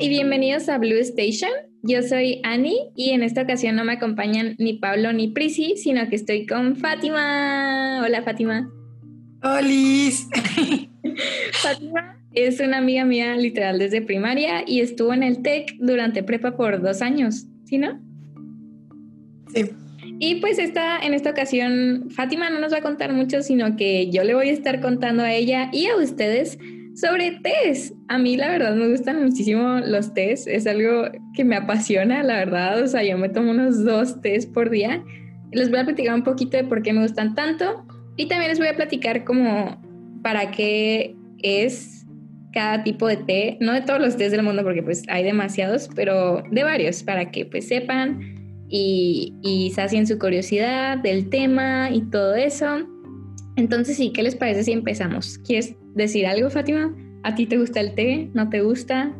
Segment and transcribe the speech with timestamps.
[0.00, 1.50] y bienvenidos a Blue Station.
[1.82, 6.08] Yo soy Annie y en esta ocasión no me acompañan ni Pablo ni Prisi, sino
[6.08, 8.02] que estoy con Fátima.
[8.04, 8.68] Hola Fátima.
[9.42, 9.62] Hola.
[11.52, 16.56] Fátima es una amiga mía literal desde primaria y estuvo en el TEC durante prepa
[16.56, 17.98] por dos años, ¿sí no?
[19.54, 19.70] Sí.
[20.18, 24.10] Y pues esta, en esta ocasión Fátima no nos va a contar mucho, sino que
[24.10, 26.58] yo le voy a estar contando a ella y a ustedes
[26.96, 27.94] sobre tés.
[28.08, 32.36] A mí la verdad me gustan muchísimo los tés, es algo que me apasiona, la
[32.36, 32.82] verdad.
[32.82, 35.04] O sea, yo me tomo unos dos tés por día.
[35.52, 38.58] Les voy a platicar un poquito de por qué me gustan tanto y también les
[38.58, 39.80] voy a platicar como
[40.22, 42.06] para qué es
[42.52, 45.90] cada tipo de té, no de todos los tés del mundo porque pues hay demasiados,
[45.94, 48.18] pero de varios para que pues sepan
[48.70, 52.88] y, y sacien su curiosidad del tema y todo eso.
[53.56, 55.38] Entonces sí, ¿qué les parece si empezamos?
[55.38, 56.94] ¿Quieres decir algo, Fátima?
[57.22, 58.30] ¿A ti te gusta el té?
[58.34, 59.12] ¿No te gusta?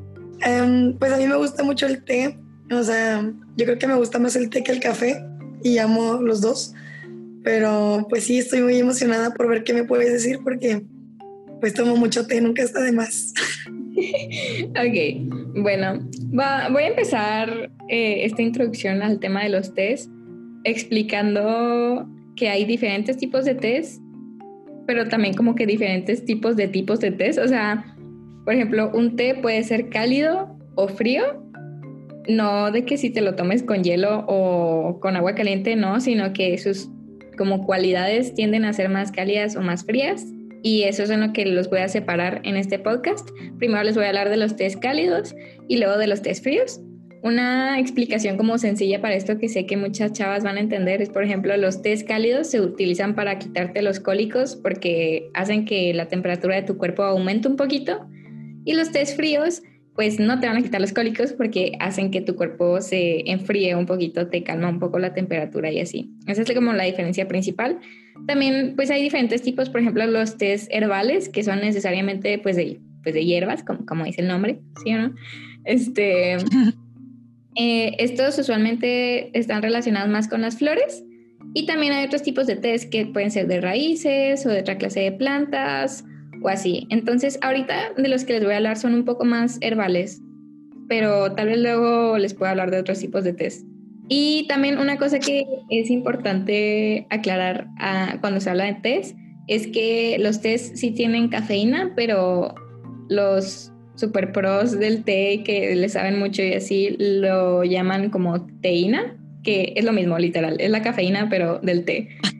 [0.42, 2.38] Em, pues a mí me gusta mucho el té.
[2.70, 3.22] O sea,
[3.56, 5.24] yo creo que me gusta más el té que el café
[5.62, 6.74] y amo los dos.
[7.42, 10.82] Pero pues sí, estoy muy emocionada por ver qué me puedes decir porque
[11.60, 13.32] pues tomo mucho té, nunca está de más.
[14.70, 16.06] ok, bueno,
[16.70, 20.10] voy a empezar eh, esta introducción al tema de los tés
[20.64, 24.00] explicando que hay diferentes tipos de tés
[24.86, 27.30] pero también como que diferentes tipos de tipos de té.
[27.40, 27.96] O sea,
[28.44, 31.42] por ejemplo, un té puede ser cálido o frío.
[32.28, 36.32] No de que si te lo tomes con hielo o con agua caliente, no, sino
[36.32, 36.88] que sus
[37.36, 40.24] como cualidades tienden a ser más cálidas o más frías.
[40.62, 43.28] Y eso es en lo que los voy a separar en este podcast.
[43.58, 45.36] Primero les voy a hablar de los tés cálidos
[45.68, 46.80] y luego de los tés fríos.
[47.26, 51.08] Una explicación como sencilla para esto que sé que muchas chavas van a entender es,
[51.08, 56.06] por ejemplo, los tés cálidos se utilizan para quitarte los cólicos porque hacen que la
[56.06, 58.06] temperatura de tu cuerpo aumente un poquito
[58.64, 59.64] y los tés fríos
[59.96, 63.74] pues no te van a quitar los cólicos porque hacen que tu cuerpo se enfríe
[63.74, 66.12] un poquito, te calma un poco la temperatura y así.
[66.28, 67.80] Esa es como la diferencia principal.
[68.28, 72.78] También pues hay diferentes tipos, por ejemplo, los tés herbales que son necesariamente pues de,
[73.02, 75.14] pues de hierbas, como, como dice el nombre, ¿sí o no?
[75.64, 76.36] Este...
[77.56, 81.02] Eh, estos usualmente están relacionados más con las flores
[81.54, 84.76] y también hay otros tipos de tés que pueden ser de raíces o de otra
[84.76, 86.04] clase de plantas
[86.42, 86.86] o así.
[86.90, 90.20] Entonces, ahorita de los que les voy a hablar son un poco más herbales,
[90.86, 93.64] pero tal vez luego les pueda hablar de otros tipos de tés.
[94.08, 99.14] Y también una cosa que es importante aclarar ah, cuando se habla de tés
[99.48, 102.54] es que los tés sí tienen cafeína, pero
[103.08, 109.16] los super pros del té que le saben mucho y así lo llaman como teína,
[109.42, 112.08] que es lo mismo, literal, es la cafeína, pero del té.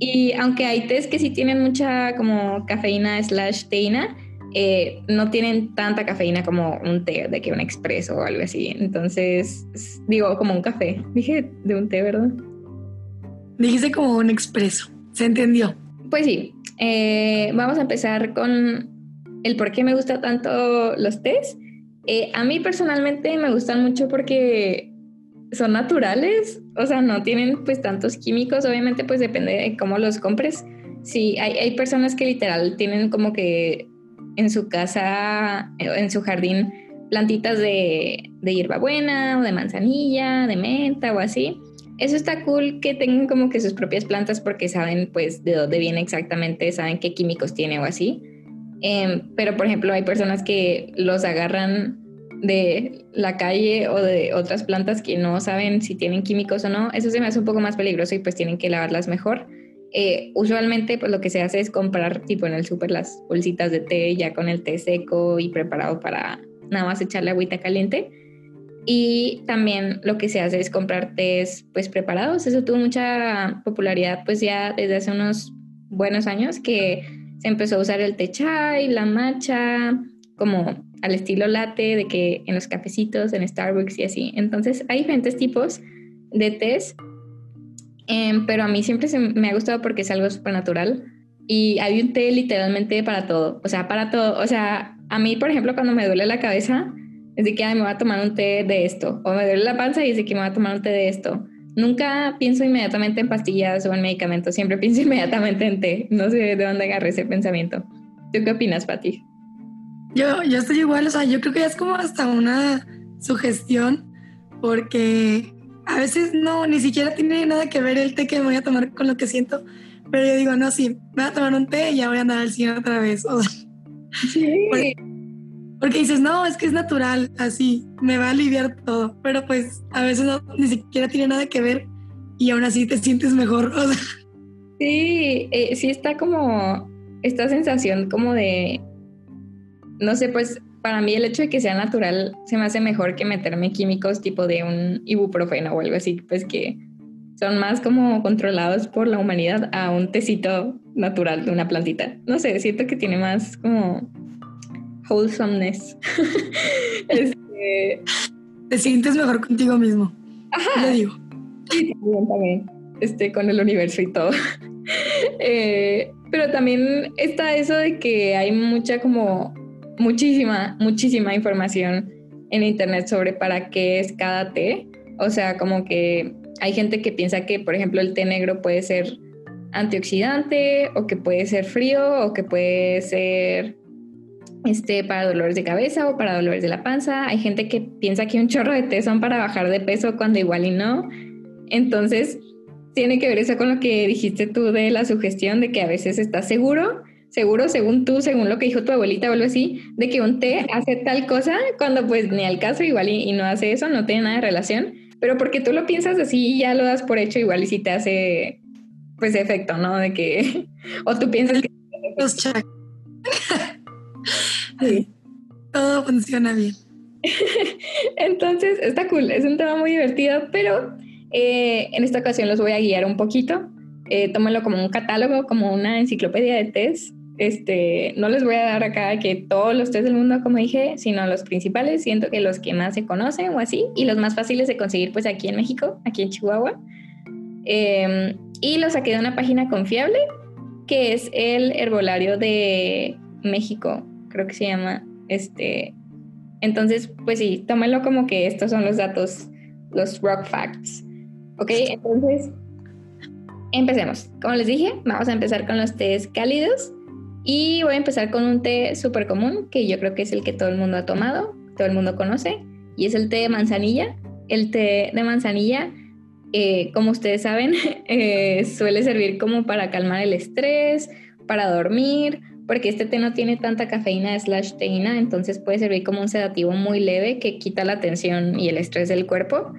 [0.00, 4.16] Y aunque hay tés que sí tienen mucha como cafeína slash teína,
[4.54, 8.76] eh, no tienen tanta cafeína como un té, de que un expreso o algo así.
[8.78, 9.66] Entonces,
[10.06, 11.02] digo, como un café.
[11.14, 12.30] Dije de un té, ¿verdad?
[13.58, 14.88] Dijiste como un expreso.
[15.12, 15.74] ¿Se entendió?
[16.10, 16.54] Pues sí.
[16.78, 18.97] Eh, vamos a empezar con
[19.44, 21.56] el por qué me gusta tanto los tés.
[22.06, 24.92] Eh, a mí personalmente me gustan mucho porque
[25.52, 30.18] son naturales, o sea, no tienen pues tantos químicos, obviamente pues depende de cómo los
[30.18, 30.64] compres.
[31.02, 33.88] Sí, hay, hay personas que literal tienen como que
[34.36, 36.72] en su casa, en su jardín,
[37.10, 41.58] plantitas de, de hierbabuena o de manzanilla, de menta o así.
[41.98, 45.78] Eso está cool que tengan como que sus propias plantas porque saben pues de dónde
[45.78, 48.22] viene exactamente, saben qué químicos tiene o así.
[48.80, 51.98] Em, pero, por ejemplo, hay personas que los agarran
[52.42, 56.90] de la calle o de otras plantas que no saben si tienen químicos o no.
[56.92, 59.46] Eso se me hace un poco más peligroso y pues tienen que lavarlas mejor.
[59.92, 63.70] Eh, usualmente pues lo que se hace es comprar tipo en el súper las bolsitas
[63.70, 66.40] de té ya con el té seco y preparado para
[66.70, 68.10] nada más echarle agüita caliente.
[68.86, 72.46] Y también lo que se hace es comprar tés pues preparados.
[72.46, 75.52] Eso tuvo mucha popularidad pues ya desde hace unos
[75.90, 77.02] buenos años que
[77.38, 79.98] se empezó a usar el té chai, la matcha,
[80.36, 84.32] como al estilo latte, de que en los cafecitos, en Starbucks y así.
[84.36, 85.80] Entonces hay diferentes tipos
[86.32, 86.96] de tés,
[88.06, 91.04] em, pero a mí siempre me ha gustado porque es algo súper natural
[91.46, 94.40] y hay un té literalmente para todo, o sea, para todo.
[94.40, 96.92] O sea, a mí, por ejemplo, cuando me duele la cabeza,
[97.36, 99.76] es de que me voy a tomar un té de esto, o me duele la
[99.76, 101.46] panza y es de que me voy a tomar un té de esto
[101.78, 106.08] nunca pienso inmediatamente en pastillas o en medicamentos, siempre pienso inmediatamente en té.
[106.10, 107.84] No sé de dónde agarré ese pensamiento.
[108.32, 109.24] ¿Tú qué opinas, Pati?
[110.14, 112.86] Yo, yo estoy igual, o sea, yo creo que es como hasta una
[113.20, 114.12] sugestión,
[114.60, 115.52] porque
[115.86, 118.62] a veces no, ni siquiera tiene nada que ver el té que me voy a
[118.62, 119.64] tomar con lo que siento,
[120.10, 122.22] pero yo digo, no, sí, me voy a tomar un té y ya voy a
[122.22, 123.24] andar al cine otra vez.
[124.32, 124.66] sí.
[124.70, 124.94] Porque
[125.86, 129.16] dices, no, es que es natural, así, me va a aliviar todo.
[129.22, 131.86] Pero pues a veces no, ni siquiera tiene nada que ver
[132.38, 133.72] y aún así te sientes mejor.
[134.80, 136.88] Sí, eh, sí está como
[137.24, 138.80] esta sensación como de,
[139.98, 143.16] no sé, pues para mí el hecho de que sea natural se me hace mejor
[143.16, 146.78] que meterme químicos tipo de un ibuprofeno o algo así, pues que
[147.38, 152.16] son más como controlados por la humanidad a un tecito natural de una plantita.
[152.26, 154.08] No sé, siento que tiene más como
[155.08, 155.96] wholesomeness.
[157.08, 158.02] Este,
[158.68, 160.12] Te sientes mejor contigo mismo.
[160.52, 160.90] Ajá.
[160.90, 161.12] digo.
[161.70, 161.94] Sí,
[162.28, 162.70] también,
[163.00, 164.30] Este, con el universo y todo.
[165.38, 169.52] Eh, pero también está eso de que hay mucha como
[169.98, 172.10] muchísima, muchísima información
[172.50, 174.86] en internet sobre para qué es cada té.
[175.18, 178.82] O sea, como que hay gente que piensa que, por ejemplo, el té negro puede
[178.82, 179.18] ser
[179.72, 183.76] antioxidante o que puede ser frío o que puede ser
[184.64, 187.26] este, para dolores de cabeza o para dolores de la panza.
[187.26, 190.38] Hay gente que piensa que un chorro de té son para bajar de peso cuando
[190.38, 191.08] igual y no.
[191.70, 192.38] Entonces,
[192.94, 195.86] tiene que ver eso con lo que dijiste tú de la sugestión de que a
[195.86, 199.82] veces estás seguro, seguro según tú, según lo que dijo tu abuelita o algo así,
[199.96, 203.44] de que un té hace tal cosa cuando pues ni al caso igual y, no
[203.44, 206.74] hace eso, no tiene nada de relación, pero porque tú lo piensas así y ya
[206.74, 208.60] lo das por hecho igual y si te hace
[209.16, 209.96] pues efecto, ¿no?
[209.96, 210.66] De que,
[211.04, 211.68] o tú piensas que...
[214.80, 215.08] Sí.
[215.72, 216.74] Todo funciona bien.
[218.16, 220.96] Entonces, está cool, es un tema muy divertido, pero
[221.32, 223.68] eh, en esta ocasión los voy a guiar un poquito.
[224.10, 227.14] Eh, tómenlo como un catálogo, como una enciclopedia de test.
[227.36, 230.94] Este, no les voy a dar acá que todos los test del mundo, como dije,
[230.96, 232.02] sino los principales.
[232.02, 235.12] Siento que los que más se conocen o así, y los más fáciles de conseguir,
[235.12, 236.80] pues aquí en México, aquí en Chihuahua.
[237.64, 240.18] Em, y los saqué de una página confiable,
[240.86, 245.04] que es el Herbolario de México creo que se llama.
[245.28, 245.94] Este,
[246.60, 249.48] entonces, pues sí, tómenlo como que estos son los datos,
[249.90, 251.04] los rock facts.
[251.58, 252.50] Ok, entonces,
[253.72, 254.30] empecemos.
[254.40, 256.92] Como les dije, vamos a empezar con los tés cálidos.
[257.44, 260.42] Y voy a empezar con un té súper común, que yo creo que es el
[260.42, 262.58] que todo el mundo ha tomado, todo el mundo conoce,
[262.96, 264.16] y es el té de manzanilla.
[264.48, 265.90] El té de manzanilla,
[266.52, 267.72] eh, como ustedes saben,
[268.06, 271.08] eh, suele servir como para calmar el estrés,
[271.46, 276.20] para dormir porque este té no tiene tanta cafeína slash teína, entonces puede servir como
[276.20, 279.72] un sedativo muy leve que quita la tensión y el estrés del cuerpo,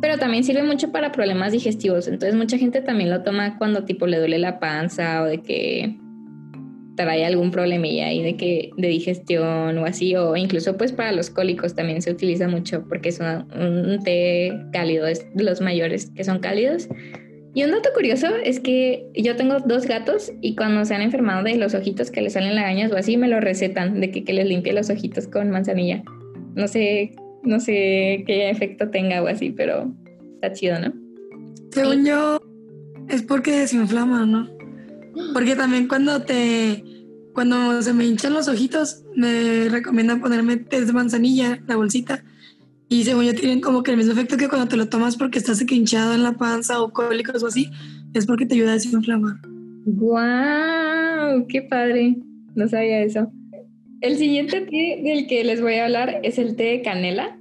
[0.00, 4.06] pero también sirve mucho para problemas digestivos, entonces mucha gente también lo toma cuando tipo
[4.06, 5.96] le duele la panza o de que
[6.96, 11.30] trae algún problemilla ahí de que de digestión o así o incluso pues para los
[11.30, 16.24] cólicos también se utiliza mucho porque es un té cálido, es de los mayores que
[16.24, 16.88] son cálidos
[17.52, 21.42] y un dato curioso es que yo tengo dos gatos y cuando se han enfermado
[21.42, 24.32] de los ojitos que les salen lagañas o así, me lo recetan de que, que
[24.32, 26.02] les limpie los ojitos con manzanilla.
[26.54, 27.12] No sé,
[27.42, 29.92] no sé qué efecto tenga o así, pero
[30.34, 30.92] está chido, ¿no?
[31.70, 32.40] Según yo,
[33.08, 34.48] es porque desinflama, ¿no?
[35.32, 36.84] Porque también cuando te,
[37.32, 42.24] cuando se me hinchan los ojitos, me recomiendan ponerme test de manzanilla, la bolsita,
[42.92, 45.38] y según yo tienen como que el mismo efecto que cuando te lo tomas porque
[45.38, 47.70] estás hinchado en la panza o cólicos o así,
[48.14, 49.36] es porque te ayuda a desinflamar.
[49.86, 51.46] ¡Guau!
[51.46, 52.16] ¡Qué padre!
[52.56, 53.30] No sabía eso.
[54.00, 57.38] El siguiente té del que les voy a hablar es el té de canela.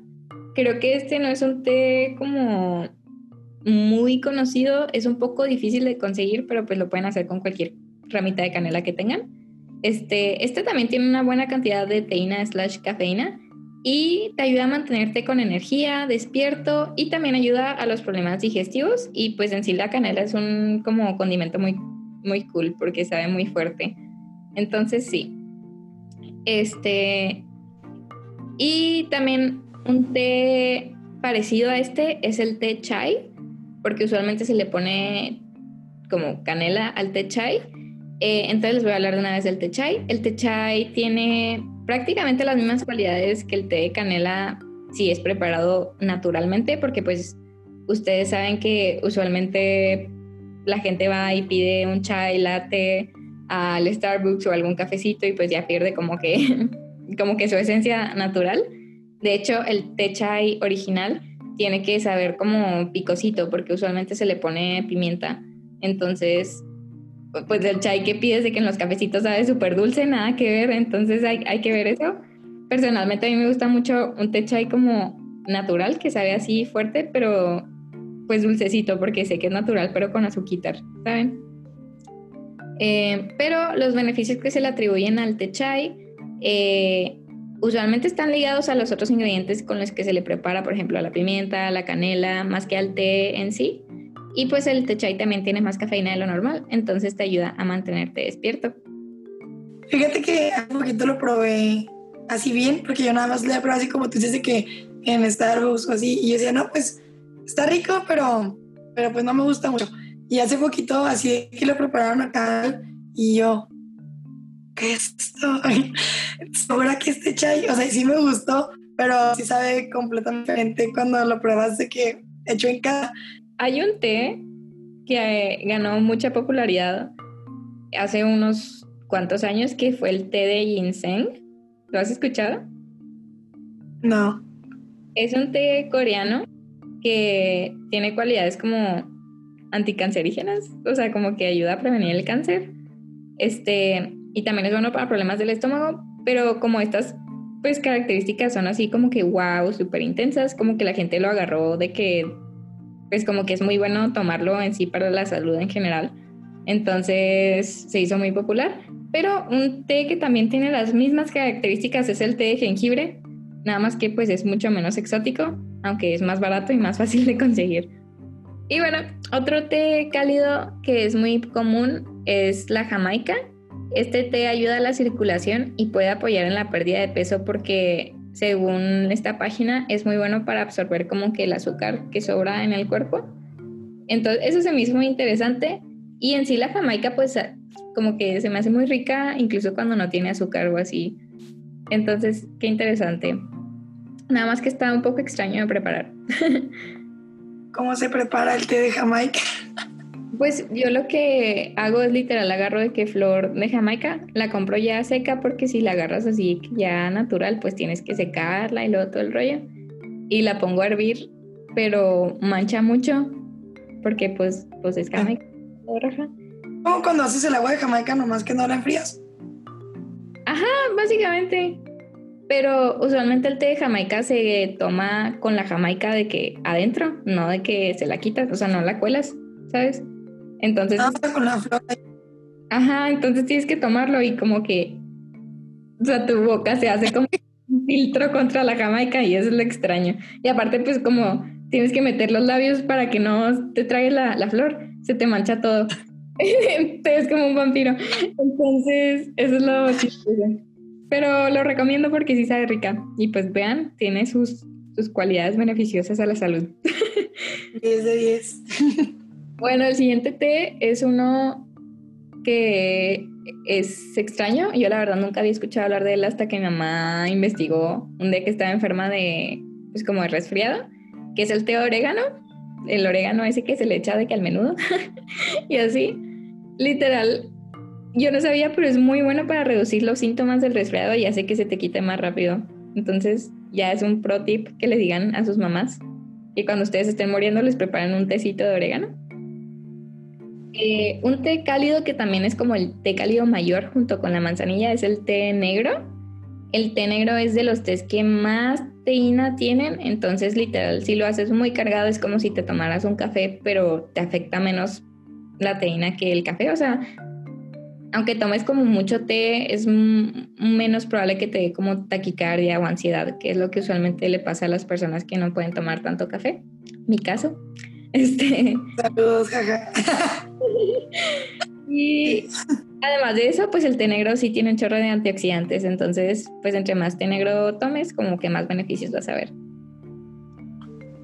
[0.53, 2.87] Creo que este no es un té como
[3.65, 7.73] muy conocido, es un poco difícil de conseguir, pero pues lo pueden hacer con cualquier
[8.09, 9.31] ramita de canela que tengan.
[9.81, 13.39] Este, este también tiene una buena cantidad de teína slash cafeína
[13.83, 19.09] y te ayuda a mantenerte con energía, despierto y también ayuda a los problemas digestivos
[19.13, 21.75] y pues en sí la canela es un como condimento muy
[22.23, 23.95] muy cool porque sabe muy fuerte.
[24.55, 25.35] Entonces sí.
[26.45, 27.45] Este
[28.57, 33.31] y también un té parecido a este es el té chai
[33.81, 35.41] porque usualmente se le pone
[36.09, 37.61] como canela al té chai.
[38.19, 40.03] Eh, entonces les voy a hablar de una vez del té chai.
[40.09, 44.59] El té chai tiene prácticamente las mismas cualidades que el té de canela
[44.91, 47.35] si es preparado naturalmente, porque pues
[47.87, 50.07] ustedes saben que usualmente
[50.65, 53.11] la gente va y pide un chai latte
[53.47, 56.67] al Starbucks o algún cafecito y pues ya pierde como que,
[57.17, 58.63] como que su esencia natural.
[59.23, 61.23] De hecho, el té chai original
[61.57, 65.41] tiene que saber como picosito porque usualmente se le pone pimienta.
[65.81, 66.63] Entonces,
[67.47, 70.49] pues el chai que pides de que en los cafecitos sabe súper dulce, nada que
[70.49, 72.15] ver, entonces hay, hay, que ver eso.
[72.69, 77.09] Personalmente a mí me gusta mucho un té chai como natural, que sabe así fuerte,
[77.11, 77.67] pero
[78.27, 81.39] pues dulcecito, porque sé que es natural, pero con azúcar, ¿saben?
[82.79, 85.97] Eh, pero los beneficios que se le atribuyen al té chai,
[86.41, 87.17] eh,
[87.61, 90.97] usualmente están ligados a los otros ingredientes con los que se le prepara, por ejemplo,
[90.97, 93.83] a la pimienta, a la canela, más que al té en sí.
[94.35, 97.55] Y pues el té chai también tiene más cafeína de lo normal, entonces te ayuda
[97.57, 98.73] a mantenerte despierto.
[99.89, 101.87] Fíjate que hace poquito lo probé
[102.29, 105.29] así bien, porque yo nada más le probé así como tú dices de que en
[105.29, 107.01] Starbucks o así, y yo decía, no, pues
[107.45, 108.57] está rico, pero,
[108.95, 109.89] pero pues no me gusta mucho.
[110.29, 112.81] Y hace poquito así que lo prepararon acá
[113.15, 113.67] y yo,
[114.75, 115.59] ¿qué es esto?
[116.67, 117.67] ¿Sobra que este chai?
[117.67, 122.67] O sea, sí me gustó, pero sí sabe completamente cuando lo pruebas de que hecho
[122.67, 123.11] en casa.
[123.61, 124.41] Hay un té
[125.05, 127.11] que eh, ganó mucha popularidad
[127.97, 131.27] hace unos cuantos años que fue el té de ginseng.
[131.89, 132.63] ¿Lo has escuchado?
[134.01, 134.41] No.
[135.13, 136.45] Es un té coreano
[137.03, 139.03] que tiene cualidades como
[139.73, 142.71] anticancerígenas, o sea, como que ayuda a prevenir el cáncer.
[143.39, 147.13] Este, y también es bueno para problemas del estómago, pero como estas
[147.61, 151.75] pues características son así como que wow, súper intensas, como que la gente lo agarró
[151.75, 152.25] de que
[153.09, 156.11] pues como que es muy bueno tomarlo en sí para la salud en general.
[156.65, 158.79] Entonces se hizo muy popular.
[159.11, 163.19] Pero un té que también tiene las mismas características es el té de jengibre,
[163.65, 167.25] nada más que pues es mucho menos exótico, aunque es más barato y más fácil
[167.25, 167.89] de conseguir.
[168.67, 168.99] Y bueno,
[169.31, 173.33] otro té cálido que es muy común es la jamaica.
[173.95, 178.13] Este té ayuda a la circulación y puede apoyar en la pérdida de peso porque
[178.33, 182.73] según esta página es muy bueno para absorber como que el azúcar que sobra en
[182.73, 183.27] el cuerpo.
[184.07, 185.81] Entonces eso se me hizo muy interesante
[186.19, 187.37] y en sí la jamaica pues
[187.95, 191.17] como que se me hace muy rica incluso cuando no tiene azúcar o así.
[191.89, 193.39] Entonces, qué interesante.
[194.29, 196.11] Nada más que está un poco extraño de preparar.
[197.73, 199.39] ¿Cómo se prepara el té de Jamaica?
[200.39, 204.77] Pues yo lo que hago es literal, agarro de que flor de Jamaica, la compro
[204.77, 209.11] ya seca porque si la agarras así ya natural, pues tienes que secarla y luego
[209.11, 209.59] todo el rollo.
[210.29, 211.29] Y la pongo a hervir,
[211.75, 213.29] pero mancha mucho
[214.01, 215.17] porque pues, pues es ah.
[215.17, 215.45] Jamaica.
[216.83, 219.21] ¿Cómo cuando haces el agua de Jamaica nomás que no la enfrías?
[220.45, 220.65] Ajá,
[220.95, 221.77] básicamente.
[222.47, 227.49] Pero usualmente el té de Jamaica se toma con la Jamaica de que adentro, no
[227.49, 229.35] de que se la quitas, o sea, no la cuelas,
[229.69, 230.01] ¿sabes?
[230.59, 230.99] Entonces.
[230.99, 231.81] Ah, con la flor.
[232.69, 234.97] Ajá, entonces tienes que tomarlo y como que.
[236.01, 237.27] O sea, tu boca se hace como
[237.67, 240.17] un filtro contra la Jamaica y eso es lo extraño.
[240.43, 244.35] Y aparte, pues, como tienes que meter los labios para que no te traiga la,
[244.35, 245.87] la flor, se te mancha todo.
[247.03, 247.95] te es como un vampiro.
[248.37, 250.43] Entonces, eso es lo chistoso.
[251.09, 253.03] Pero lo recomiendo porque sí sabe rica.
[253.17, 256.69] Y pues vean, tiene sus, sus cualidades beneficiosas a la salud.
[257.81, 258.63] 10 de 10.
[259.59, 261.67] Bueno, el siguiente té es uno
[262.43, 263.27] que
[263.65, 264.73] es extraño.
[264.73, 268.31] Yo la verdad nunca había escuchado hablar de él hasta que mi mamá investigó un
[268.31, 269.61] té que estaba enferma de,
[269.91, 270.87] pues como de resfriado,
[271.35, 272.21] que es el té de orégano.
[272.87, 274.75] El orégano ese que se le echa de que al menudo.
[275.69, 276.15] y así,
[276.77, 277.49] literal,
[278.13, 281.45] yo no sabía, pero es muy bueno para reducir los síntomas del resfriado y hace
[281.45, 282.61] que se te quite más rápido.
[282.95, 285.99] Entonces, ya es un pro tip que le digan a sus mamás
[286.55, 289.28] que cuando ustedes estén muriendo les preparen un tecito de orégano.
[290.73, 294.39] Eh, un té cálido que también es como el té cálido mayor junto con la
[294.39, 296.05] manzanilla es el té negro.
[296.71, 301.25] El té negro es de los tés que más teína tienen, entonces literal si lo
[301.25, 305.01] haces muy cargado es como si te tomaras un café, pero te afecta menos
[305.59, 306.71] la teína que el café.
[306.71, 306.99] O sea,
[308.13, 313.37] aunque tomes como mucho té, es menos probable que te dé como taquicardia o ansiedad,
[313.39, 316.27] que es lo que usualmente le pasa a las personas que no pueden tomar tanto
[316.27, 316.61] café.
[317.07, 317.57] Mi caso.
[318.11, 318.73] Este...
[318.99, 319.91] Saludos, jaja.
[321.89, 322.45] y
[323.01, 326.75] además de eso, pues el té negro sí tiene un chorro de antioxidantes, entonces, pues
[326.75, 329.51] entre más té negro tomes, como que más beneficios vas a ver.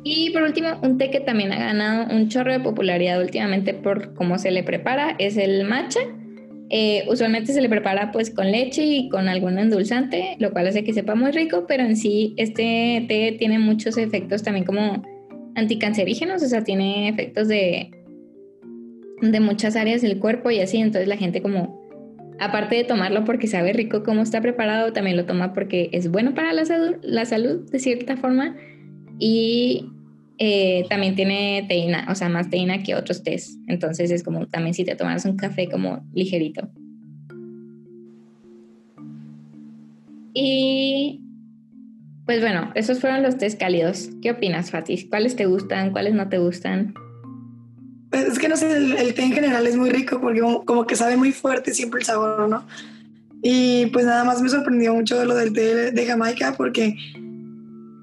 [0.03, 4.13] Y por último, un té que también ha ganado un chorro de popularidad últimamente por
[4.13, 6.01] cómo se le prepara es el matcha
[6.69, 10.83] eh, usualmente se le prepara pues con leche y con algún endulzante, lo cual hace
[10.83, 15.03] que sepa muy rico, pero en sí este té tiene muchos efectos también como
[15.55, 17.91] anticancerígenos, o sea, tiene efectos de,
[19.21, 21.81] de muchas áreas del cuerpo y así, entonces la gente como,
[22.39, 26.33] aparte de tomarlo porque sabe rico cómo está preparado, también lo toma porque es bueno
[26.33, 28.55] para la salud, la salud de cierta forma
[29.19, 29.89] y
[30.37, 33.57] eh, también tiene teína, o sea, más teína que otros tés.
[33.67, 36.69] Entonces es como también si te tomas un café como ligerito.
[40.33, 41.21] Y
[42.25, 44.09] pues bueno, esos fueron los tés cálidos.
[44.21, 45.05] ¿Qué opinas, Fatis?
[45.09, 45.91] ¿Cuáles te gustan?
[45.91, 46.93] ¿Cuáles no te gustan?
[48.15, 50.95] Pues es que no sé, el, té en general es muy rico porque como, que
[50.95, 52.65] sabe muy fuerte siempre el sabor, ¿no?
[53.41, 56.95] Y pues nada más me sorprendió mucho lo del té de Jamaica porque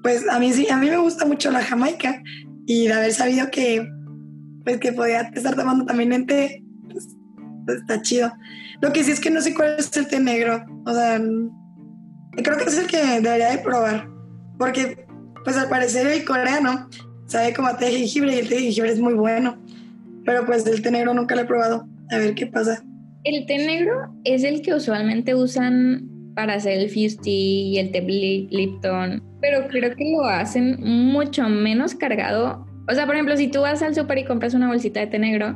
[0.03, 2.21] pues a mí sí, a mí me gusta mucho la Jamaica
[2.67, 3.89] y de haber sabido que
[4.63, 7.07] pues que podía estar tomando también en té, pues,
[7.65, 8.31] pues, está chido.
[8.81, 11.19] Lo que sí es que no sé cuál es el té negro, o sea,
[12.35, 14.07] creo que es el que debería de probar,
[14.59, 15.07] porque
[15.43, 16.87] pues al parecer el coreano
[17.25, 19.62] sabe como a té de jengibre y el té de jengibre es muy bueno,
[20.25, 22.83] pero pues el té negro nunca lo he probado, a ver qué pasa.
[23.23, 28.01] El té negro es el que usualmente usan para hacer el Fuse y el té
[28.01, 32.65] Lipton, pero creo que lo hacen mucho menos cargado.
[32.89, 35.19] O sea, por ejemplo, si tú vas al súper y compras una bolsita de té
[35.19, 35.55] negro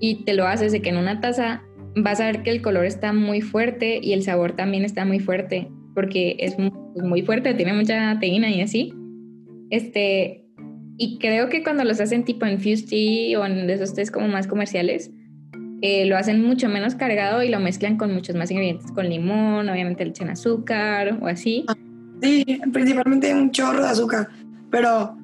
[0.00, 1.62] y te lo haces de que en una taza,
[1.96, 5.18] vas a ver que el color está muy fuerte y el sabor también está muy
[5.18, 8.94] fuerte, porque es muy fuerte, tiene mucha teína y así.
[9.70, 10.39] Este,
[11.02, 14.28] y creo que cuando los hacen tipo en Fuse Tea o en esos tés como
[14.28, 15.10] más comerciales,
[15.80, 19.70] eh, lo hacen mucho menos cargado y lo mezclan con muchos más ingredientes, con limón,
[19.70, 21.64] obviamente le echan azúcar o así.
[22.20, 24.28] Sí, principalmente un chorro de azúcar,
[24.70, 25.16] pero...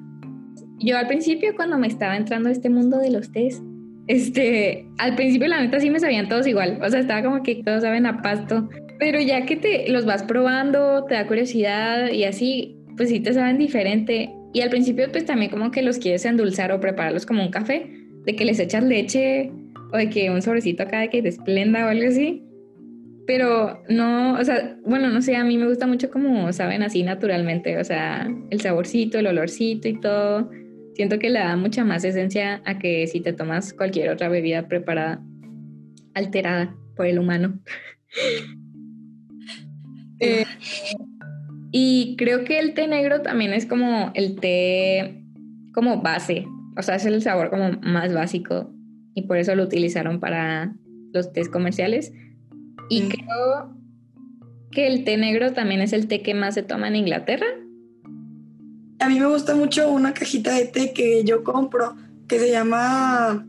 [0.79, 3.61] Yo al principio cuando me estaba entrando a este mundo de los tés,
[4.07, 7.61] este, al principio la neta sí me sabían todos igual, o sea, estaba como que
[7.63, 8.67] todos saben a pasto,
[8.97, 13.31] pero ya que te los vas probando, te da curiosidad y así, pues sí te
[13.31, 14.33] saben diferente.
[14.57, 17.91] Y al principio pues también como que los quieres endulzar o prepararlos como un café,
[18.25, 19.51] de que les echas leche
[19.93, 22.43] o de que un sobrecito acá de que desplenda o algo así.
[23.27, 27.03] Pero no, o sea, bueno, no sé, a mí me gusta mucho como saben así
[27.03, 30.49] naturalmente, o sea, el saborcito, el olorcito y todo.
[30.95, 34.67] Siento que le da mucha más esencia a que si te tomas cualquier otra bebida
[34.67, 35.21] preparada,
[36.15, 37.59] alterada por el humano.
[40.19, 40.45] Eh,
[41.79, 45.23] y creo que el té negro también es como el té
[45.75, 48.73] como base, o sea, es el sabor como más básico
[49.13, 50.73] y por eso lo utilizaron para
[51.13, 52.13] los tés comerciales.
[52.89, 53.09] Y mm.
[53.09, 53.77] creo
[54.71, 57.45] que el té negro también es el té que más se toma en Inglaterra.
[58.97, 61.95] A mí me gusta mucho una cajita de té que yo compro
[62.27, 63.45] que se llama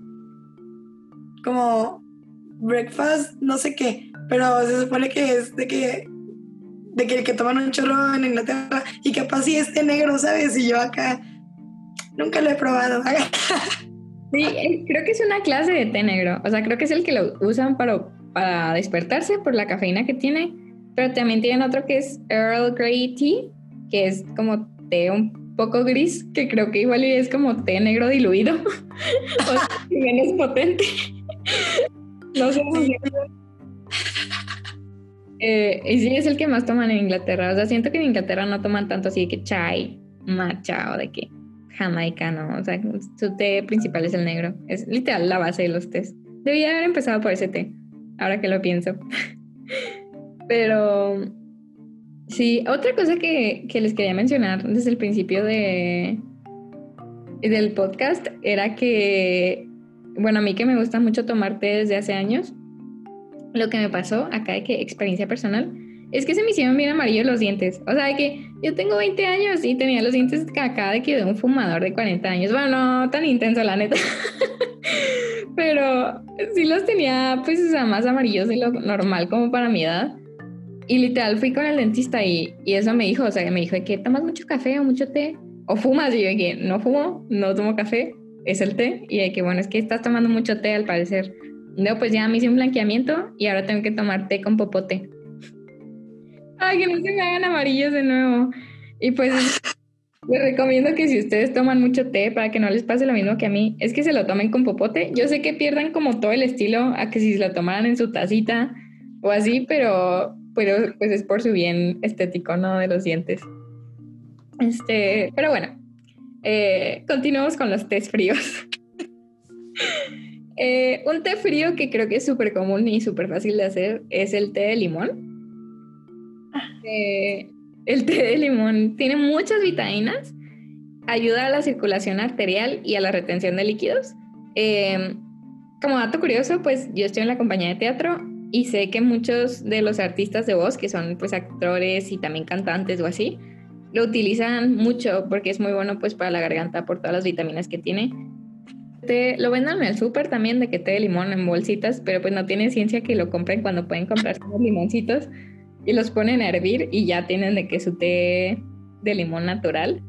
[1.43, 2.03] como
[2.59, 6.18] breakfast, no sé qué, pero se supone que es de que
[6.99, 10.19] de que el que toman un chorro en Inglaterra y capaz si es té negro,
[10.19, 10.57] ¿sabes?
[10.57, 11.21] Y yo acá
[12.17, 13.03] nunca lo he probado.
[14.31, 16.43] Sí, eh, creo que es una clase de té negro.
[16.45, 20.05] O sea, creo que es el que lo usan para, para despertarse por la cafeína
[20.05, 20.53] que tiene.
[20.95, 23.45] Pero también tienen otro que es Earl Grey Tea,
[23.91, 28.09] que es como té un poco gris, que creo que igual es como té negro
[28.09, 28.57] diluido.
[29.41, 30.85] o sea, menos potente.
[32.35, 32.61] no sé.
[35.41, 37.53] Eh, y sí, es el que más toman en Inglaterra.
[37.53, 40.99] O sea, siento que en Inglaterra no toman tanto así de que chai, matcha o
[40.99, 41.29] de que
[41.79, 42.59] jamaicano.
[42.59, 42.81] O sea,
[43.19, 44.55] su té principal es el negro.
[44.67, 46.15] Es literal la base de los tés.
[46.43, 47.73] Debía haber empezado por ese té,
[48.19, 48.95] ahora que lo pienso.
[50.49, 51.25] Pero
[52.29, 56.19] sí, otra cosa que, que, les quería mencionar desde el principio de,
[57.43, 59.67] del podcast era que,
[60.17, 62.55] bueno, a mí que me gusta mucho tomar té desde hace años,
[63.55, 65.73] lo que me pasó acá de que experiencia personal
[66.13, 67.83] es que se me hicieron bien amarillos los dientes.
[67.87, 71.17] O sea, de que yo tengo 20 años y tenía los dientes acá de que
[71.17, 72.53] de un fumador de 40 años.
[72.53, 73.97] Bueno, no tan intenso, la neta.
[75.57, 76.23] Pero
[76.55, 80.17] sí los tenía, pues, o sea, más amarillos de lo normal como para mi edad.
[80.87, 83.77] Y literal fui con el dentista y, y eso me dijo, o sea, me dijo
[83.85, 86.15] que tomas mucho café o mucho té o fumas.
[86.15, 88.15] Y yo que no fumo, no tomo café,
[88.47, 89.05] es el té.
[89.11, 91.35] Y de que bueno, es que estás tomando mucho té al parecer.
[91.79, 95.09] No, pues ya me hice un blanqueamiento y ahora tengo que tomar té con popote.
[96.59, 98.51] Ay, que no se me hagan amarillos de nuevo.
[98.99, 99.33] Y pues
[100.29, 103.39] les recomiendo que si ustedes toman mucho té para que no les pase lo mismo
[103.39, 105.13] que a mí, es que se lo tomen con popote.
[105.15, 107.97] Yo sé que pierdan como todo el estilo a que si se lo tomaran en
[107.97, 108.75] su tacita
[109.23, 112.77] o así, pero, pero pues es por su bien estético, ¿no?
[112.77, 113.41] De los dientes.
[114.59, 115.79] Este, pero bueno,
[116.43, 118.67] eh, continuamos con los tés fríos.
[120.61, 124.03] Eh, un té frío que creo que es súper común y súper fácil de hacer
[124.11, 125.29] es el té de limón.
[126.85, 127.49] Eh,
[127.87, 130.35] el té de limón tiene muchas vitaminas,
[131.07, 134.15] ayuda a la circulación arterial y a la retención de líquidos.
[134.57, 135.17] Em,
[135.81, 139.65] como dato curioso, pues yo estoy en la compañía de teatro y sé que muchos
[139.65, 143.39] de los artistas de voz, que son pues actores y también cantantes o así,
[143.93, 147.69] lo utilizan mucho porque es muy bueno pues para la garganta por todas las vitaminas
[147.69, 148.13] que tiene.
[149.39, 152.33] Lo venden en el súper también de que té de limón en bolsitas, pero pues
[152.33, 155.29] no tiene ciencia que lo compren cuando pueden comprar los limoncitos
[155.85, 158.59] y los ponen a hervir y ya tienen de que su té
[159.03, 160.03] de limón natural.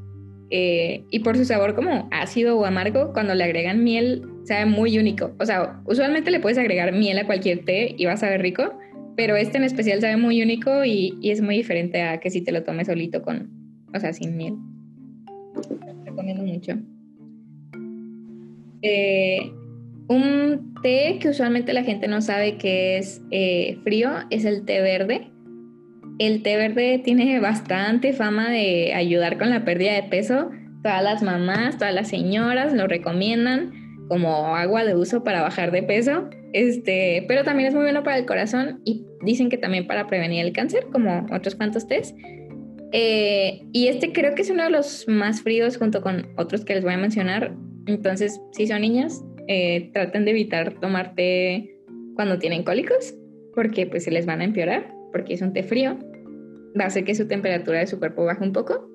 [0.52, 4.98] Eh, y por su sabor como ácido o amargo, cuando le agregan miel, sabe muy
[4.98, 5.36] único.
[5.40, 8.78] O sea, usualmente le puedes agregar miel a cualquier té y va a saber rico,
[9.16, 12.42] pero este en especial sabe muy único y, y, es muy diferente a que si
[12.42, 13.50] te lo tomes solito con,
[13.94, 14.56] o sea, sin miel.
[16.06, 16.80] Recomiendo mucho.
[18.82, 19.52] Eh,
[20.08, 24.82] un té que usualmente la gente no sabe que es eh, frío es el té
[24.82, 25.30] verde.
[26.18, 30.50] El té verde tiene bastante fama de ayudar con la pérdida de peso.
[30.84, 33.72] Todas las mamás, todas las señoras lo recomiendan
[34.10, 36.30] como agua de uso para bajar de peso.
[36.52, 40.44] Este, pero también es muy bueno para el corazón y dicen que también para prevenir
[40.46, 42.15] el cáncer, como otros cuantos tés.
[42.92, 46.74] Eh, y este creo que es uno de los más fríos junto con otros que
[46.74, 47.54] les voy a mencionar.
[47.86, 51.76] Entonces, si son niñas, eh, traten de evitar tomar té
[52.15, 53.15] cuando tienen cólicos,
[53.56, 55.98] porque pues se les van a empeorar, porque es un té frío.
[56.80, 58.89] Va a hacer que su temperatura de su cuerpo baje un poco.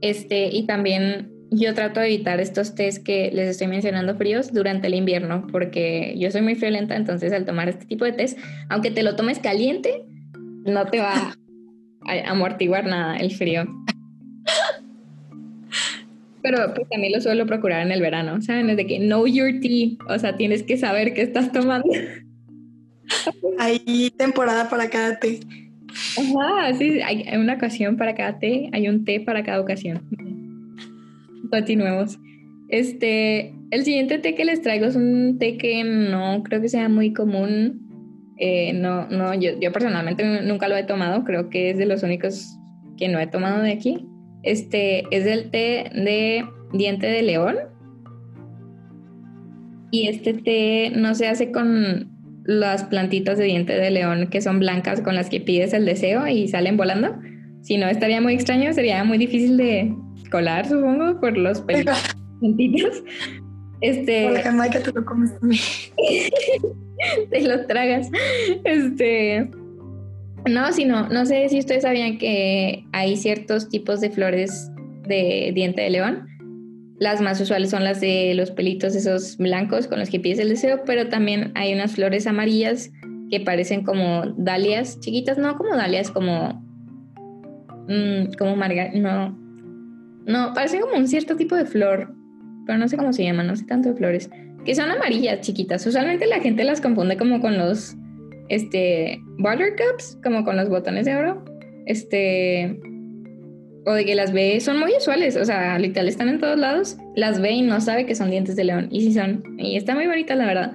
[0.00, 4.86] Este, y también yo trato de evitar estos tés que les estoy mencionando fríos durante
[4.86, 8.36] el invierno, porque yo soy muy friolenta, entonces al tomar este tipo de tés,
[8.68, 10.04] aunque te lo tomes caliente,
[10.64, 11.34] no te va
[12.06, 13.64] a amortiguar nada el frío.
[16.42, 18.70] Pero pues también lo suelo procurar en el verano, ¿saben?
[18.70, 21.88] Es de que know your tea, o sea, tienes que saber qué estás tomando.
[23.58, 25.40] Hay temporada para cada té.
[26.16, 30.02] Ajá, sí, hay una ocasión para cada té, hay un té para cada ocasión.
[31.50, 32.18] Continuemos.
[32.68, 36.88] Este, el siguiente té que les traigo es un té que no creo que sea
[36.88, 38.34] muy común.
[38.36, 42.02] Eh, no, no, yo, yo, personalmente nunca lo he tomado, creo que es de los
[42.02, 42.56] únicos
[42.96, 44.06] que no he tomado de aquí.
[44.42, 47.56] Este es el té de diente de león.
[49.90, 52.10] Y este té no se hace con
[52.44, 56.26] las plantitas de diente de león que son blancas con las que pides el deseo
[56.26, 57.16] y salen volando.
[57.62, 59.94] Si no, estaría muy extraño, sería muy difícil de
[60.30, 63.02] colar, supongo, por los pelitos.
[63.80, 64.24] Este.
[64.24, 65.32] Por la te lo comes
[67.30, 68.08] te los tragas.
[68.64, 69.50] Este.
[70.48, 74.70] No, sino, no sé si ustedes sabían que hay ciertos tipos de flores
[75.06, 76.26] de diente de león.
[76.98, 80.48] Las más usuales son las de los pelitos esos blancos con los que pides el
[80.48, 82.90] deseo, pero también hay unas flores amarillas
[83.30, 86.64] que parecen como dalias chiquitas, no como dalias, como
[87.88, 89.38] mmm, como marga, no,
[90.26, 92.14] no, parecen como un cierto tipo de flor,
[92.66, 94.30] pero no sé cómo se llaman, no sé tanto de flores,
[94.64, 95.86] que son amarillas chiquitas.
[95.86, 97.96] Usualmente la gente las confunde como con los
[98.48, 101.44] este, buttercups, como con los botones de oro.
[101.86, 102.78] Este,
[103.86, 106.98] o de que las ve, son muy usuales, o sea, literal están en todos lados,
[107.16, 109.94] las ve y no sabe que son dientes de león, y sí son, y está
[109.94, 110.74] muy bonita la verdad.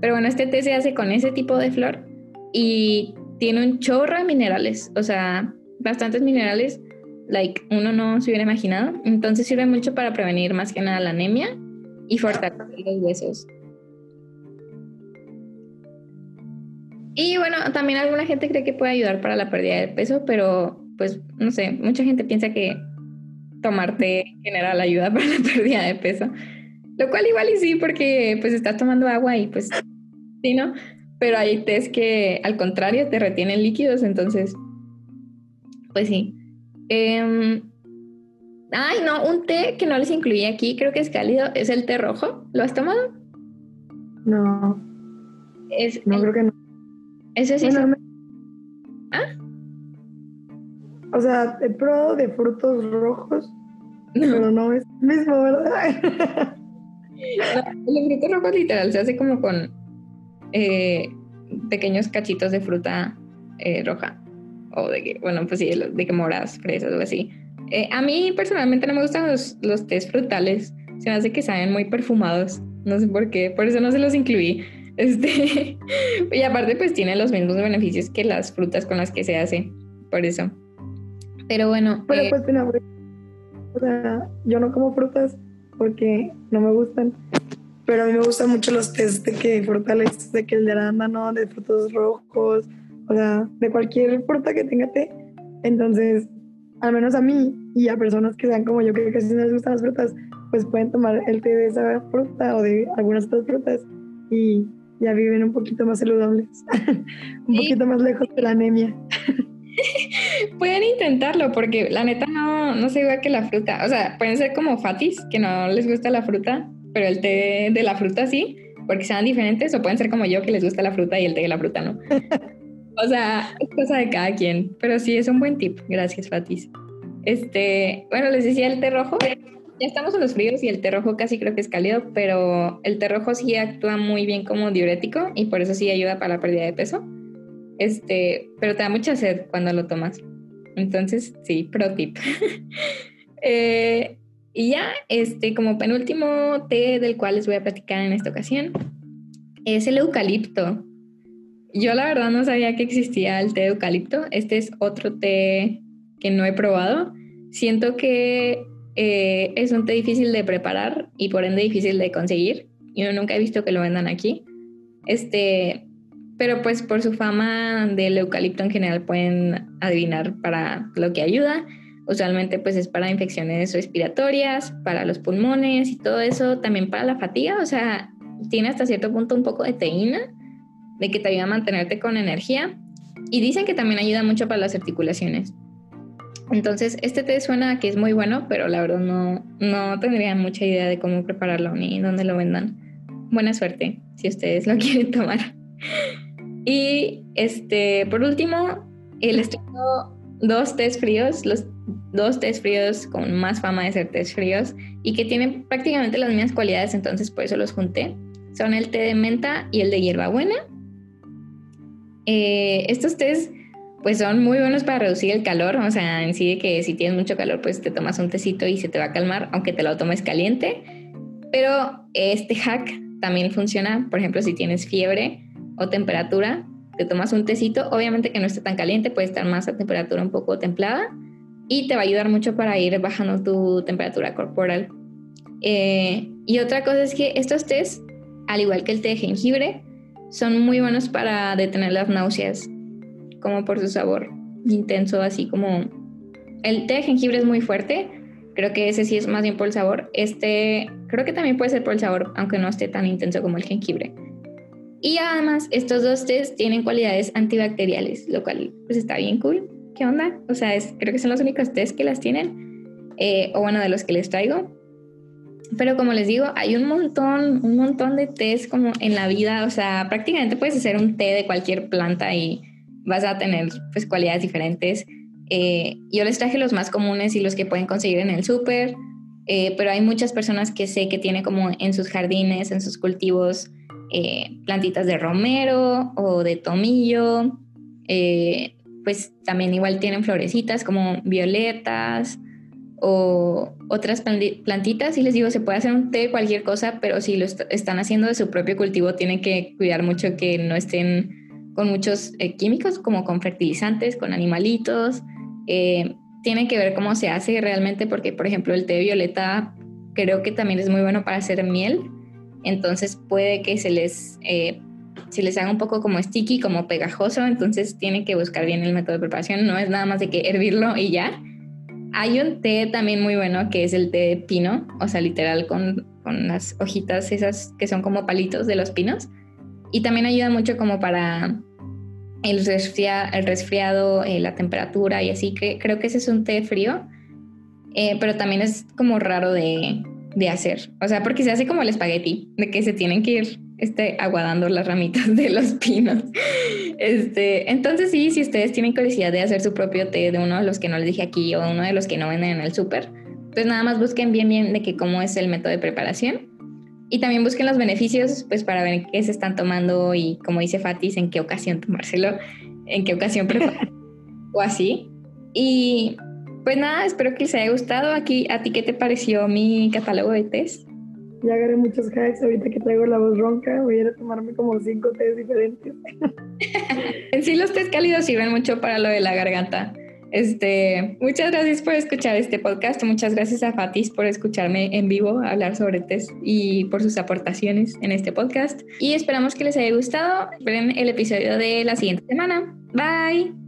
[0.00, 2.06] Pero bueno, este té se hace con ese tipo de flor
[2.54, 6.80] y tiene un chorro de minerales, o sea, bastantes minerales,
[7.28, 8.94] like uno no se hubiera imaginado.
[9.04, 11.48] Entonces sirve mucho para prevenir más que nada la anemia
[12.08, 13.46] y fortalecer los huesos.
[17.14, 20.84] Y bueno, también alguna gente cree que puede ayudar para la pérdida de peso, pero
[20.98, 22.76] pues no sé, mucha gente piensa que
[23.62, 26.28] tomarte en general ayuda para la pérdida de peso.
[26.96, 29.68] Lo cual igual y sí, porque pues estás tomando agua y pues
[30.42, 30.74] sí, ¿no?
[31.18, 34.54] Pero hay test que al contrario te retienen líquidos, entonces,
[35.92, 36.34] pues sí.
[36.88, 37.62] Em,
[38.72, 41.86] ay, no, un té que no les incluí aquí, creo que es cálido, es el
[41.86, 42.44] té rojo.
[42.52, 43.12] ¿Lo has tomado?
[44.24, 44.80] No.
[45.70, 46.63] Es no, creo que no.
[47.34, 47.68] Ese sí.
[49.12, 49.44] ¿Ah?
[51.12, 53.52] O sea, he probado de frutos rojos,
[54.14, 56.02] pero no es mismo, ¿verdad?
[57.16, 59.70] el fruto rojo literal se hace como con
[60.52, 61.08] eh,
[61.70, 63.16] pequeños cachitos de fruta
[63.58, 64.20] eh, roja.
[64.76, 67.30] O de que, bueno, pues sí, de que moras, fresas o así.
[67.70, 70.74] Eh, a mí personalmente no me gustan los, los tés frutales.
[70.98, 72.60] Se me hace que saben muy perfumados.
[72.84, 74.64] No sé por qué, por eso no se los incluí.
[74.96, 75.76] Este,
[76.32, 79.72] y aparte pues tiene los mismos beneficios que las frutas con las que se hace,
[80.10, 80.50] por eso.
[81.48, 82.04] Pero bueno.
[82.08, 82.42] Pero eh, pues
[83.74, 85.36] o sea, yo no como frutas
[85.76, 87.12] porque no me gustan,
[87.86, 90.72] pero a mí me gustan mucho los test de que frutales, de que el de
[90.72, 92.68] arándano, de frutos rojos,
[93.08, 95.10] o sea, de cualquier fruta que tenga té.
[95.64, 96.28] Entonces,
[96.80, 99.52] al menos a mí y a personas que sean como yo, que casi no les
[99.52, 100.14] gustan las frutas,
[100.50, 103.84] pues pueden tomar el té de esa fruta o de algunas otras frutas
[104.30, 104.66] y
[105.04, 106.48] ya viven un poquito más saludables,
[107.46, 108.94] un poquito más lejos de la anemia.
[110.58, 113.84] pueden intentarlo porque la neta no, no se igual que la fruta.
[113.84, 117.70] O sea, pueden ser como fatis, que no les gusta la fruta, pero el té
[117.72, 120.82] de la fruta sí, porque sean diferentes, o pueden ser como yo, que les gusta
[120.82, 121.98] la fruta y el té de la fruta no.
[123.04, 125.80] o sea, es cosa de cada quien, pero sí es un buen tip.
[125.88, 126.68] Gracias, Fatis.
[127.24, 129.18] Este, bueno, les decía el té rojo.
[129.80, 132.80] Ya estamos en los fríos y el té rojo casi creo que es cálido, pero
[132.84, 136.36] el té rojo sí actúa muy bien como diurético y por eso sí ayuda para
[136.36, 137.04] la pérdida de peso.
[137.78, 140.20] Este, pero te da mucha sed cuando lo tomas.
[140.76, 142.18] Entonces, sí, pro tip.
[143.46, 144.16] Eh,
[144.54, 148.72] y ya, este, como penúltimo té del cual les voy a platicar en esta ocasión,
[149.66, 150.82] es el eucalipto.
[151.74, 154.22] Yo la verdad no sabía que existía el té de eucalipto.
[154.30, 155.82] Este es otro té
[156.20, 157.12] que no he probado.
[157.50, 158.64] Siento que
[158.96, 162.68] eh, es un té difícil de preparar y por ende difícil de conseguir.
[162.94, 164.44] Yo nunca he visto que lo vendan aquí.
[165.06, 165.86] Este,
[166.38, 171.66] pero pues por su fama del eucalipto en general pueden adivinar para lo que ayuda.
[172.06, 177.18] Usualmente pues es para infecciones respiratorias, para los pulmones y todo eso, también para la
[177.18, 178.10] fatiga, o sea,
[178.50, 180.20] tiene hasta cierto punto un poco de teína,
[181.00, 182.78] de que te ayuda a mantenerte con energía
[183.30, 185.54] y dicen que también ayuda mucho para las articulaciones.
[186.54, 190.64] Entonces, este té suena que es muy bueno, pero la verdad no, no tendría mucha
[190.64, 192.78] idea de cómo prepararlo ni dónde lo vendan.
[193.32, 195.40] Buena suerte si ustedes lo quieren tomar.
[196.64, 198.88] Y este, por último,
[199.20, 201.64] les traigo dos tés fríos, los
[202.12, 206.28] dos tés fríos con más fama de ser tés fríos y que tienen prácticamente las
[206.28, 208.14] mismas cualidades, entonces por eso los junté.
[208.56, 210.54] Son el té de menta y el de hierbabuena.
[212.26, 213.50] Eh, estos tés
[214.04, 216.92] pues son muy buenos para reducir el calor, o sea, en sí de que si
[216.92, 219.72] tienes mucho calor pues te tomas un tecito y se te va a calmar, aunque
[219.72, 220.84] te lo tomes caliente.
[221.50, 225.40] Pero este hack también funciona, por ejemplo, si tienes fiebre
[225.78, 226.66] o temperatura,
[226.98, 230.20] te tomas un tecito, obviamente que no esté tan caliente, puede estar más a temperatura
[230.20, 231.08] un poco templada
[231.68, 234.88] y te va a ayudar mucho para ir bajando tu temperatura corporal.
[235.62, 238.02] Eh, y otra cosa es que estos tés,
[238.48, 239.82] al igual que el té de jengibre,
[240.30, 242.68] son muy buenos para detener las náuseas,
[243.44, 244.30] como por su sabor
[244.66, 245.84] intenso, así como
[246.64, 248.08] el té de jengibre es muy fuerte,
[248.54, 250.10] creo que ese sí es más bien por el sabor.
[250.14, 253.58] Este creo que también puede ser por el sabor, aunque no esté tan intenso como
[253.58, 254.12] el jengibre.
[255.00, 259.68] Y además, estos dos tés tienen cualidades antibacteriales, lo cual pues está bien cool.
[259.94, 260.40] ¿Qué onda?
[260.48, 263.78] O sea, es, creo que son los únicos tés que las tienen, eh, o bueno,
[263.78, 264.74] de los que les traigo.
[265.76, 269.66] Pero como les digo, hay un montón, un montón de tés como en la vida,
[269.66, 272.62] o sea, prácticamente puedes hacer un té de cualquier planta y
[273.04, 275.04] vas a tener pues cualidades diferentes.
[275.50, 278.94] Eh, yo les traje los más comunes y los que pueden conseguir en el súper,
[279.46, 282.98] eh, pero hay muchas personas que sé que tienen como en sus jardines, en sus
[282.98, 283.70] cultivos,
[284.12, 287.58] eh, plantitas de romero o de tomillo,
[289.04, 292.38] pues también igual tienen florecitas como violetas
[293.00, 297.20] o otras plantitas y les digo, se puede hacer un té de cualquier cosa, pero
[297.20, 301.43] si lo están haciendo de su propio cultivo, tienen que cuidar mucho que no estén
[301.74, 305.22] con muchos eh, químicos, como con fertilizantes, con animalitos.
[305.66, 309.74] tienen que ver cómo se hace realmente, porque por ejemplo el té violeta
[310.14, 312.10] creo que también es muy bueno para hacer miel
[312.64, 314.80] entonces puede que se les, eh,
[315.28, 318.94] se les haga un poco como sticky, como pegajoso, entonces tienen que buscar bien el
[318.94, 321.40] método de preparación, no es nada más de que hervirlo y ya.
[322.14, 325.66] Hay un té también muy bueno que es el té de pino, o sea, literal
[325.66, 329.28] con, con las hojitas esas que son como palitos de los pinos.
[329.94, 331.56] Y también ayuda mucho como para
[332.42, 336.62] el, el resfriado, eh, la temperatura y así, que creo que ese es un té
[336.62, 337.06] frío,
[337.94, 340.02] eh, pero también es como raro de,
[340.34, 340.90] de hacer.
[341.00, 344.16] O sea, porque se hace como el espagueti, de que se tienen que ir este,
[344.18, 346.24] aguadando las ramitas de los pinos.
[346.98, 350.66] Este, entonces sí, si ustedes tienen curiosidad de hacer su propio té de uno de
[350.66, 352.74] los que no les dije aquí o uno de los que no venden en el
[352.74, 353.10] súper,
[353.52, 356.52] pues nada más busquen bien bien de que cómo es el método de preparación.
[357.14, 360.80] Y también busquen los beneficios, pues para ver qué se están tomando y como dice
[360.80, 362.38] Fatis, en qué ocasión tomárselo,
[362.86, 363.88] en qué ocasión preparar
[364.52, 365.08] o así.
[365.52, 366.16] Y
[366.64, 368.12] pues nada, espero que les haya gustado.
[368.12, 370.88] Aquí, ¿a ti qué te pareció mi catálogo de test?
[371.44, 373.80] Ya agarré muchos hacks ahorita que traigo la voz ronca.
[373.82, 375.94] Voy a ir a tomarme como cinco test diferentes.
[377.30, 379.92] en sí, los test cálidos sirven mucho para lo de la garganta.
[380.34, 383.04] Este, muchas gracias por escuchar este podcast.
[383.04, 387.94] Muchas gracias a Fatis por escucharme en vivo hablar sobre test y por sus aportaciones
[388.02, 388.82] en este podcast.
[388.98, 390.50] Y esperamos que les haya gustado.
[390.58, 392.74] Esperen el episodio de la siguiente semana.
[392.92, 393.63] Bye.